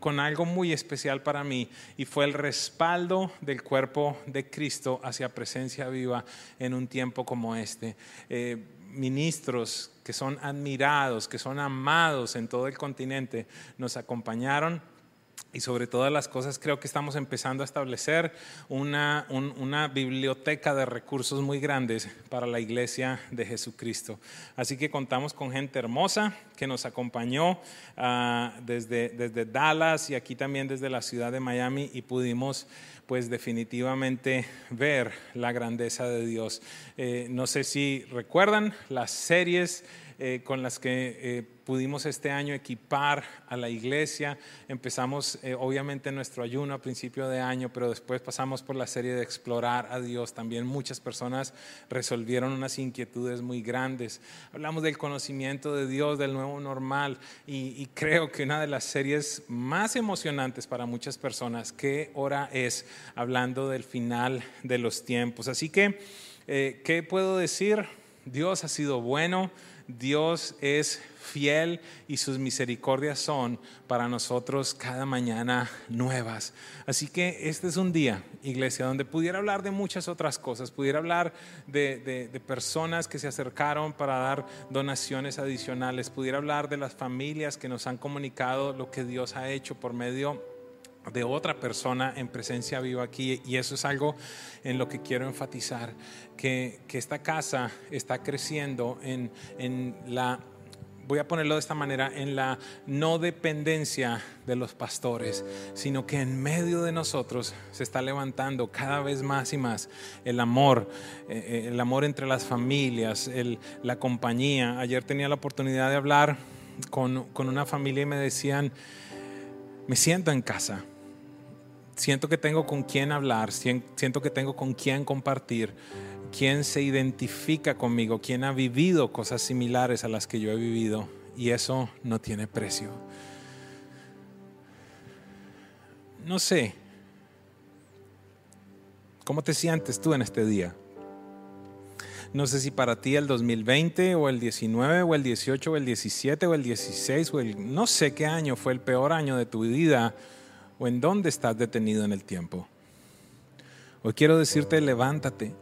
[0.00, 5.32] con, algo muy especial para mí y fue el respaldo del cuerpo de Cristo hacia
[5.32, 6.24] presencia viva
[6.58, 7.94] en un tiempo como este.
[8.28, 8.56] Eh,
[8.88, 13.46] ministros que son admirados, que son amados en todo el continente,
[13.78, 14.82] nos acompañaron
[15.52, 18.32] y sobre todas las cosas creo que estamos empezando a establecer
[18.68, 24.18] una, una, biblioteca de recursos muy grandes para la iglesia de Jesucristo.
[24.56, 27.58] Así que contamos con gente hermosa que nos acompañó
[27.96, 32.66] ah, desde, desde Dallas y aquí también desde la ciudad de Miami y pudimos
[33.06, 36.62] pues definitivamente ver la grandeza de Dios.
[36.96, 39.84] Eh, no sé si recuerdan las series
[40.24, 44.38] eh, con las que eh, pudimos este año equipar a la iglesia.
[44.68, 49.16] Empezamos eh, obviamente nuestro ayuno a principio de año, pero después pasamos por la serie
[49.16, 50.32] de explorar a Dios.
[50.32, 51.54] También muchas personas
[51.90, 54.20] resolvieron unas inquietudes muy grandes.
[54.52, 59.42] Hablamos del conocimiento de Dios, del nuevo normal, y, creo que una de las series
[59.48, 62.86] más emocionantes para muchas personas, ¿qué hora es?
[63.16, 65.48] Hablando del final de los tiempos.
[65.48, 65.98] Así que,
[66.46, 67.86] ¿qué puedo decir?
[68.24, 69.50] Dios ha sido bueno
[69.98, 76.52] Dios es fiel y sus misericordias son para nosotros cada mañana nuevas.
[76.86, 80.98] Así que este es un día, iglesia, donde pudiera hablar de muchas otras cosas, pudiera
[80.98, 81.32] hablar
[81.66, 87.68] de, personas que se acercaron para dar donaciones adicionales, pudiera hablar de las familias que
[87.68, 90.51] nos han comunicado lo que Dios ha hecho por medio
[91.12, 94.14] de otra persona en presencia viva aquí y eso es algo
[94.62, 95.94] en lo que quiero enfatizar,
[96.36, 100.38] que, esta casa está creciendo en, en la
[101.06, 105.44] voy a ponerlo de esta manera, en la no dependencia de los pastores,
[105.74, 109.88] sino que en medio de nosotros se está levantando cada vez más y más
[110.24, 110.88] el amor,
[111.28, 113.30] eh, eh, el amor entre las familias,
[113.82, 114.78] la compañía.
[114.78, 116.36] Ayer tenía la oportunidad de hablar
[116.90, 118.72] con, con una familia y me decían,
[119.86, 120.84] me siento en casa,
[121.96, 125.74] siento que tengo con quién hablar, siento que tengo con quién compartir
[126.36, 131.08] quién se identifica conmigo, quién ha vivido cosas similares a las que yo he vivido
[131.36, 132.90] y eso no tiene precio.
[136.26, 136.74] No sé,
[139.24, 140.74] ¿cómo te sientes tú en este día?
[142.32, 145.84] No sé si para ti el 2020 o el 19 o el 18 o el
[145.84, 149.44] 17 o el 16 o el no sé qué año fue el peor año de
[149.44, 150.14] tu vida
[150.82, 152.66] o en dónde estás detenido en el tiempo.
[154.02, 155.54] Hoy quiero decirte, levántate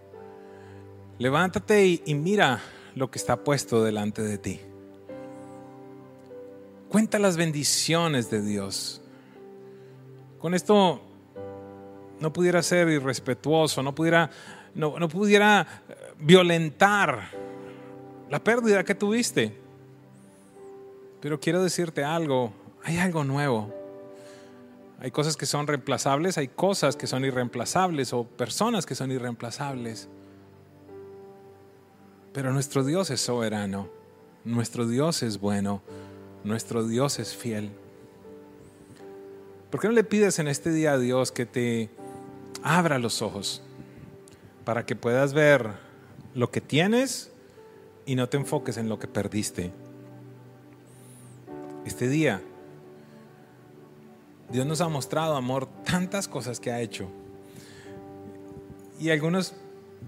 [1.21, 2.63] Levántate y, mira
[2.95, 4.59] lo que está puesto delante de ti.
[6.89, 9.03] Cuenta las bendiciones de Dios.
[10.39, 11.03] Con esto
[12.21, 14.31] no pudiera ser irrespetuoso, no pudiera,
[14.75, 17.29] no, no pudiera eh, violentar
[18.31, 19.55] la pérdida que tuviste.
[21.21, 22.51] Pero quiero decirte algo,
[22.83, 23.80] hay algo nuevo.
[25.01, 30.09] Hay cosas que son reemplazables, hay cosas que son irreemplazables o personas que son irreemplazables.
[32.35, 33.89] Pero nuestro Dios es soberano,
[34.45, 35.81] nuestro Dios es bueno,
[36.45, 37.71] nuestro Dios es fiel.
[39.71, 41.89] ¿Por qué no le pides en este día a Dios que te
[42.63, 43.63] abra los ojos
[44.67, 45.71] para que puedas ver
[46.35, 47.33] lo que tienes
[48.05, 49.73] y no te enfoques en lo que perdiste?
[51.87, 52.43] Este día,
[54.53, 57.09] Dios nos ha mostrado, amor, tantas cosas que ha hecho.
[58.99, 59.55] Y algunos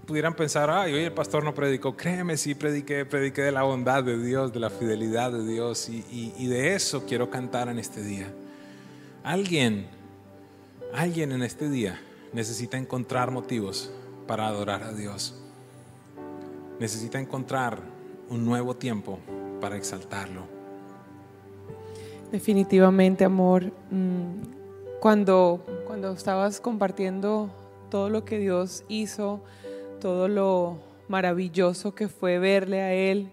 [0.05, 1.95] pudieran pensar, ay, hoy el pastor no predicó.
[1.95, 6.33] Créeme, sí prediqué, prediqué de la bondad de Dios, de la fidelidad de Dios y,
[6.37, 8.31] y de eso quiero cantar en este día.
[9.23, 9.87] Alguien,
[10.93, 11.99] alguien en este día
[12.33, 13.91] necesita encontrar motivos
[14.27, 15.35] para adorar a Dios.
[16.79, 17.79] Necesita encontrar
[18.29, 19.19] un nuevo tiempo
[19.61, 20.62] para exaltarlo.
[22.31, 23.71] Definitivamente, amor.
[23.91, 27.49] Mm, cuando, cuando estabas compartiendo
[27.89, 29.41] todo lo que Dios hizo,
[29.99, 33.31] todo lo maravilloso que fue verle a Él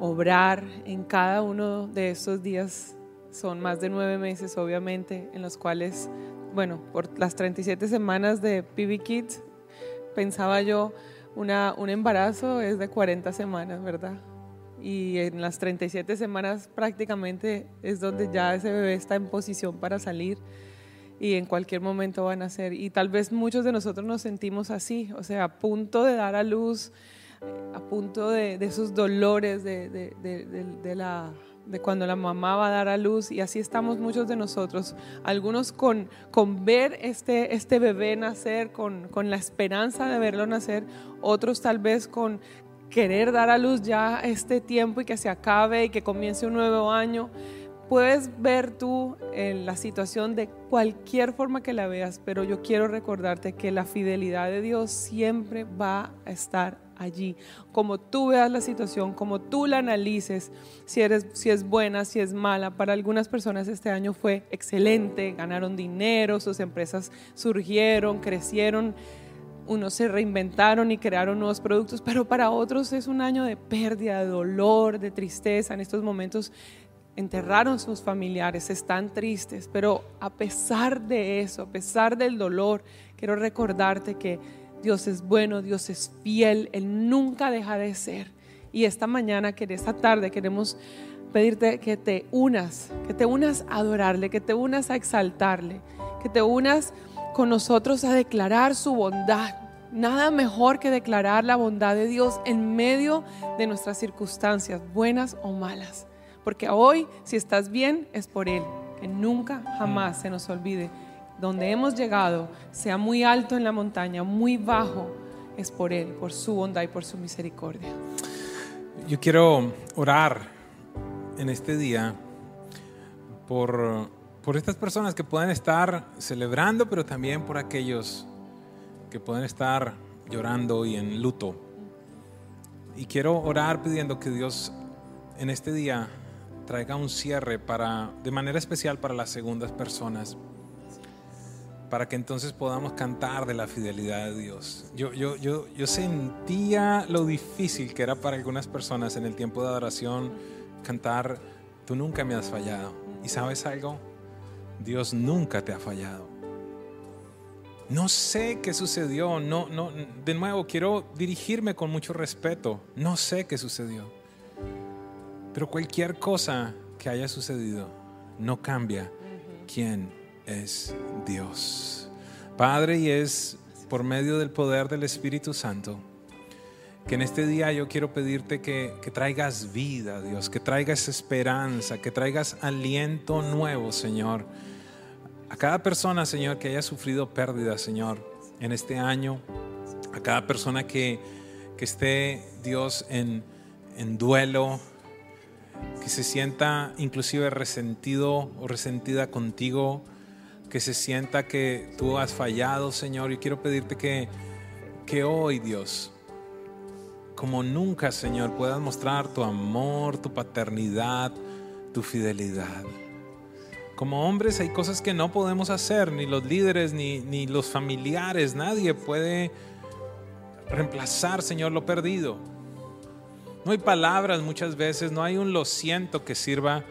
[0.00, 2.96] obrar en cada uno de estos días.
[3.30, 6.08] Son más de nueve meses, obviamente, en los cuales,
[6.54, 9.42] bueno, por las 37 semanas de PB Kids,
[10.14, 10.92] pensaba yo,
[11.36, 14.14] una, un embarazo es de 40 semanas, ¿verdad?
[14.82, 19.98] Y en las 37 semanas prácticamente es donde ya ese bebé está en posición para
[19.98, 20.38] salir
[21.20, 22.72] y en cualquier momento van a ser.
[22.72, 26.34] Y tal vez muchos de nosotros nos sentimos así, o sea, a punto de dar
[26.34, 26.92] a luz,
[27.74, 31.32] a punto de, esos dolores de, de, la,
[31.66, 34.96] de cuando la mamá va a dar a luz y así estamos muchos de nosotros,
[35.22, 40.84] algunos con, con ver este, este bebé nacer, con, con la esperanza de verlo nacer,
[41.20, 42.40] otros tal vez con
[42.90, 46.54] querer dar a luz ya este tiempo y que se acabe y que comience un
[46.54, 47.30] nuevo año
[47.90, 52.86] puedes ver tú en la situación de cualquier forma que la veas, pero yo quiero
[52.86, 57.34] recordarte que la fidelidad de Dios siempre va a estar allí.
[57.72, 60.52] Como tú veas la situación, como tú la analices,
[60.84, 62.76] si, eres, si es buena, si es mala.
[62.76, 68.94] Para algunas personas este año fue excelente, ganaron dinero, sus empresas surgieron, crecieron
[69.70, 74.18] unos se reinventaron y crearon nuevos productos, pero para otros es un año de pérdida,
[74.18, 75.74] de dolor, de tristeza.
[75.74, 76.52] En estos momentos
[77.14, 82.82] enterraron sus familiares, están tristes, pero a pesar de eso, a pesar del dolor,
[83.16, 84.40] quiero recordarte que
[84.82, 88.32] Dios es bueno, Dios es fiel, Él nunca deja de ser.
[88.72, 90.76] Y esta mañana, que esta tarde, queremos
[91.32, 95.80] pedirte que te unas, que te unas a adorarle, que te unas a exaltarle,
[96.20, 96.92] que te unas
[97.34, 99.59] con nosotros a declarar su bondad.
[99.92, 103.24] Nada mejor que declarar la bondad de Dios en medio
[103.58, 106.06] de nuestras circunstancias, buenas o malas.
[106.44, 108.62] Porque hoy, si estás bien, es por Él.
[109.00, 110.90] Que nunca, jamás se nos olvide.
[111.40, 115.10] Donde hemos llegado, sea muy alto en la montaña, muy bajo,
[115.56, 117.88] es por Él, por su bondad y por su misericordia.
[119.08, 120.42] Yo quiero orar
[121.36, 122.14] en este día
[123.48, 124.08] por,
[124.42, 128.26] por estas personas que pueden estar celebrando, pero también por aquellos
[129.10, 129.94] que pueden estar
[130.30, 131.60] llorando y en luto.
[132.96, 134.72] Y quiero orar pidiendo que Dios
[135.38, 136.08] en este día
[136.66, 140.36] traiga un cierre para, de manera especial para las segundas personas,
[141.90, 144.92] para que entonces podamos cantar de la fidelidad de Dios.
[144.94, 149.62] Yo, yo, yo, yo sentía lo difícil que era para algunas personas en el tiempo
[149.62, 150.32] de adoración
[150.84, 151.40] cantar,
[151.84, 152.92] tú nunca me has fallado.
[153.24, 153.98] ¿Y sabes algo?
[154.78, 156.29] Dios nunca te ha fallado.
[157.90, 159.90] No sé qué sucedió, no, no,
[160.24, 162.80] de nuevo quiero dirigirme con mucho respeto.
[162.94, 164.10] No sé qué sucedió.
[165.52, 167.88] Pero cualquier cosa que haya sucedido
[168.38, 169.10] no cambia
[169.72, 170.08] quién
[170.46, 170.94] es
[171.26, 172.08] Dios.
[172.56, 175.98] Padre, y es por medio del poder del Espíritu Santo
[177.08, 181.98] que en este día yo quiero pedirte que, que, traigas vida, Dios, que traigas esperanza,
[181.98, 184.44] que traigas aliento nuevo, Señor.
[185.50, 188.18] A cada persona, Señor, que haya sufrido pérdida, Señor,
[188.60, 189.40] en este año,
[190.14, 191.18] a cada persona que,
[191.76, 193.42] que esté, Dios, en,
[193.96, 194.78] en duelo,
[196.00, 200.04] que se sienta inclusive resentido o resentida contigo,
[200.70, 203.32] que se sienta que tú has fallado, Señor.
[203.32, 204.28] Y quiero pedirte que,
[205.04, 206.12] que hoy, Dios,
[207.34, 211.32] como nunca, Señor, puedas mostrar tu amor, tu paternidad,
[211.92, 212.84] tu fidelidad.
[214.00, 218.54] Como hombres hay cosas que no podemos hacer, ni los líderes, ni, ni los familiares,
[218.54, 219.50] nadie puede
[220.70, 222.38] reemplazar, Señor, lo perdido.
[223.66, 226.82] No hay palabras muchas veces, no hay un lo siento que sirva,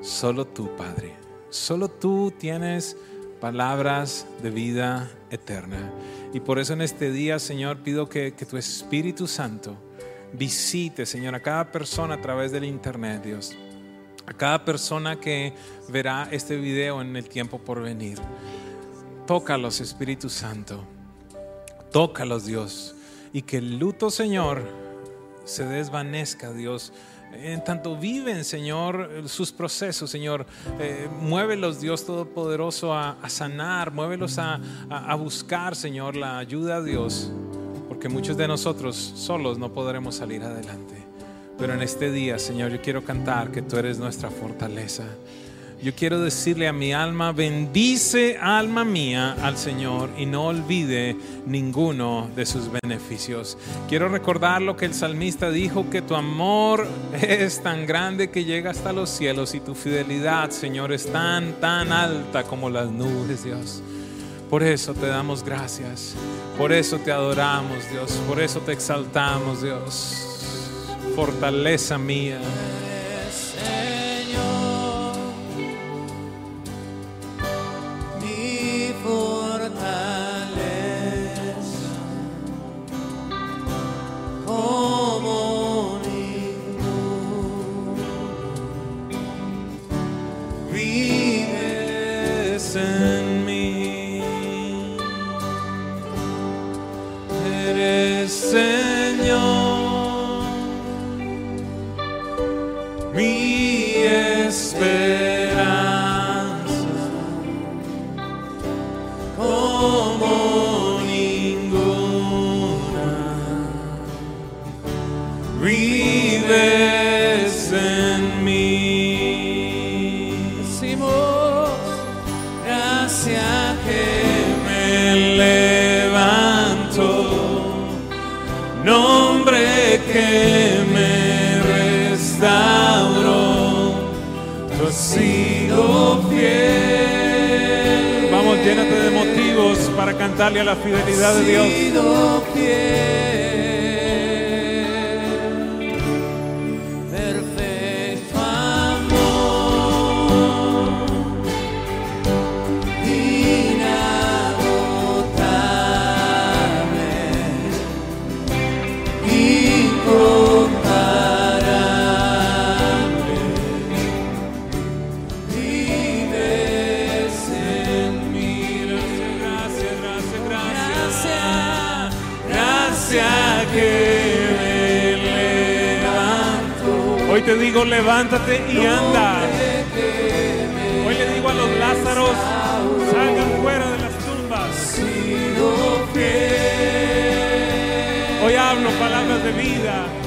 [0.00, 1.12] solo tú, Padre.
[1.50, 2.96] Solo tú tienes
[3.38, 5.92] palabras de vida eterna.
[6.32, 9.76] Y por eso en este día, Señor, pido que, que tu Espíritu Santo
[10.32, 13.54] visite, Señor, a cada persona a través del Internet, Dios.
[14.26, 15.54] A cada persona que
[15.88, 18.18] verá este video en el tiempo por venir.
[19.26, 20.84] Tócalos, Espíritu Santo.
[21.92, 22.94] Tócalos, Dios.
[23.32, 24.62] Y que el luto, Señor,
[25.44, 26.92] se desvanezca, Dios.
[27.32, 30.46] En tanto viven, Señor, sus procesos, Señor.
[30.80, 33.92] Eh, muévelos, Dios Todopoderoso, a, a sanar.
[33.92, 34.60] Muévelos a,
[34.90, 37.30] a, a buscar, Señor, la ayuda, Dios
[37.96, 41.05] porque muchos de nosotros solos no podremos salir adelante.
[41.58, 45.04] Pero en este día, Señor, yo quiero cantar que tú eres nuestra fortaleza.
[45.82, 52.30] Yo quiero decirle a mi alma, bendice alma mía al Señor y no olvide ninguno
[52.34, 53.58] de sus beneficios.
[53.86, 56.86] Quiero recordar lo que el salmista dijo, que tu amor
[57.20, 61.92] es tan grande que llega hasta los cielos y tu fidelidad, Señor, es tan, tan
[61.92, 63.82] alta como las nubes, Dios.
[64.48, 66.14] Por eso te damos gracias.
[66.56, 68.12] Por eso te adoramos, Dios.
[68.26, 70.25] Por eso te exaltamos, Dios.
[71.16, 72.38] Fortaleza mía.
[130.16, 131.60] Que me
[132.10, 133.92] restauró,
[136.30, 137.58] fiel.
[138.32, 141.66] Vamos, llénate de motivos para cantarle a la fidelidad de Dios.
[177.46, 179.38] Te digo, levántate y anda.
[181.06, 182.36] Hoy le digo a los Lázaros,
[183.12, 185.00] salgan fuera de las tumbas.
[188.44, 190.25] Hoy hablo palabras de vida.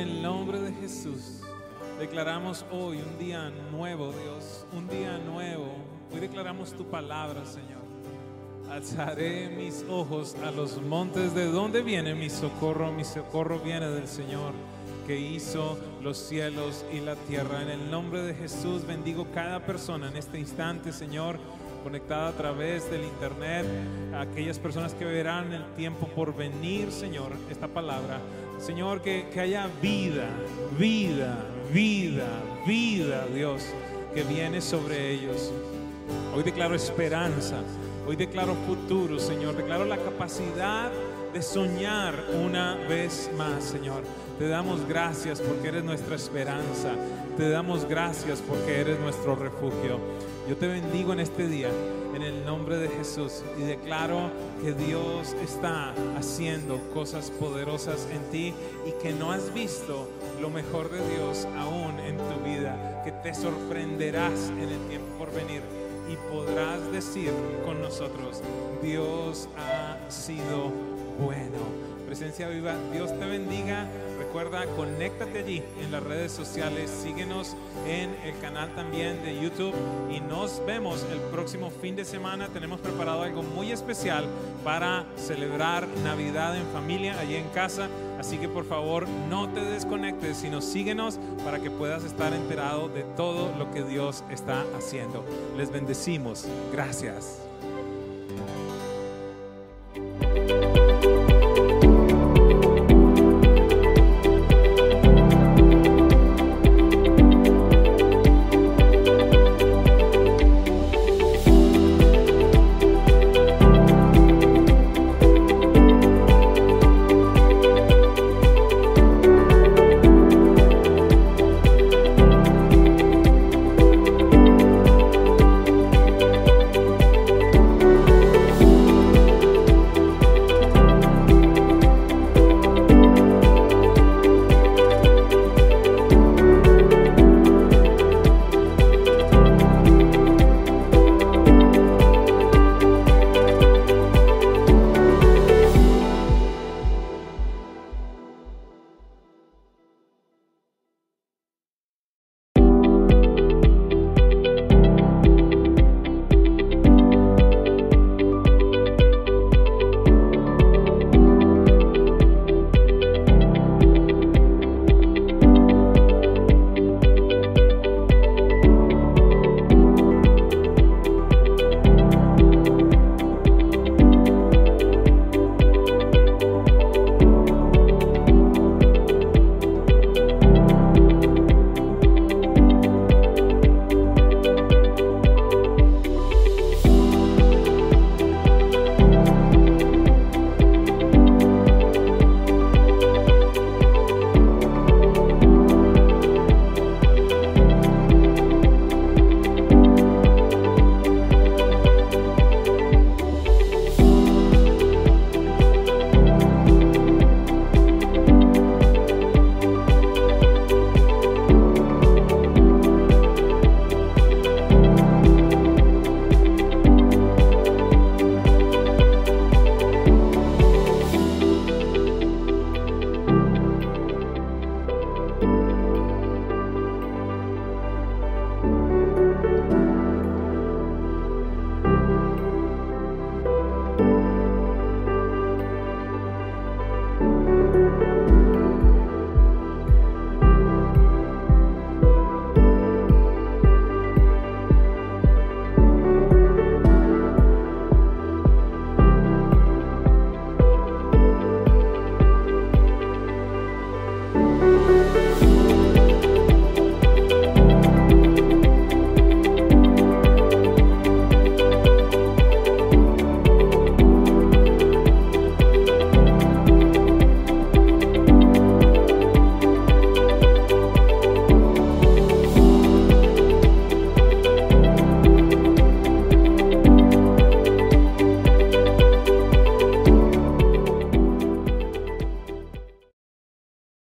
[0.00, 1.42] El nombre de Jesús,
[1.98, 5.74] declaramos hoy un día nuevo, Dios, un día nuevo.
[6.10, 7.80] Hoy declaramos tu palabra, Señor.
[8.70, 11.34] Alzaré mis ojos a los montes.
[11.34, 12.90] ¿De dónde viene mi socorro?
[12.92, 14.54] Mi socorro viene del Señor
[15.06, 17.60] que hizo los cielos y la tierra.
[17.60, 21.38] En el nombre de Jesús bendigo cada persona en este instante, Señor,
[21.84, 23.66] conectada a través del internet,
[24.16, 28.18] aquellas personas que verán el tiempo por venir, Señor, esta palabra.
[28.60, 30.28] Señor, que, que haya vida,
[30.78, 32.28] vida, vida,
[32.66, 33.64] vida, Dios,
[34.14, 35.50] que viene sobre ellos.
[36.34, 37.56] Hoy declaro esperanza.
[38.06, 39.56] Hoy declaro futuro, Señor.
[39.56, 40.90] Declaro la capacidad
[41.32, 44.02] de soñar una vez más, Señor.
[44.38, 46.90] Te damos gracias porque eres nuestra esperanza.
[47.38, 49.98] Te damos gracias porque eres nuestro refugio.
[50.48, 51.70] Yo te bendigo en este día
[52.14, 54.30] en el nombre de Jesús y declaro
[54.62, 58.54] que Dios está haciendo cosas poderosas en ti
[58.86, 60.08] y que no has visto
[60.40, 65.32] lo mejor de Dios aún en tu vida, que te sorprenderás en el tiempo por
[65.32, 65.62] venir
[66.10, 67.32] y podrás decir
[67.64, 68.42] con nosotros,
[68.82, 70.72] Dios ha sido
[71.20, 71.58] bueno.
[72.06, 73.86] Presencia viva, Dios te bendiga.
[74.30, 79.74] Recuerda, conéctate allí en las redes sociales, síguenos en el canal también de YouTube
[80.08, 82.46] y nos vemos el próximo fin de semana.
[82.46, 84.24] Tenemos preparado algo muy especial
[84.62, 87.88] para celebrar Navidad en familia, allí en casa.
[88.20, 93.02] Así que por favor no te desconectes, sino síguenos para que puedas estar enterado de
[93.16, 95.24] todo lo que Dios está haciendo.
[95.56, 96.46] Les bendecimos.
[96.72, 97.40] Gracias.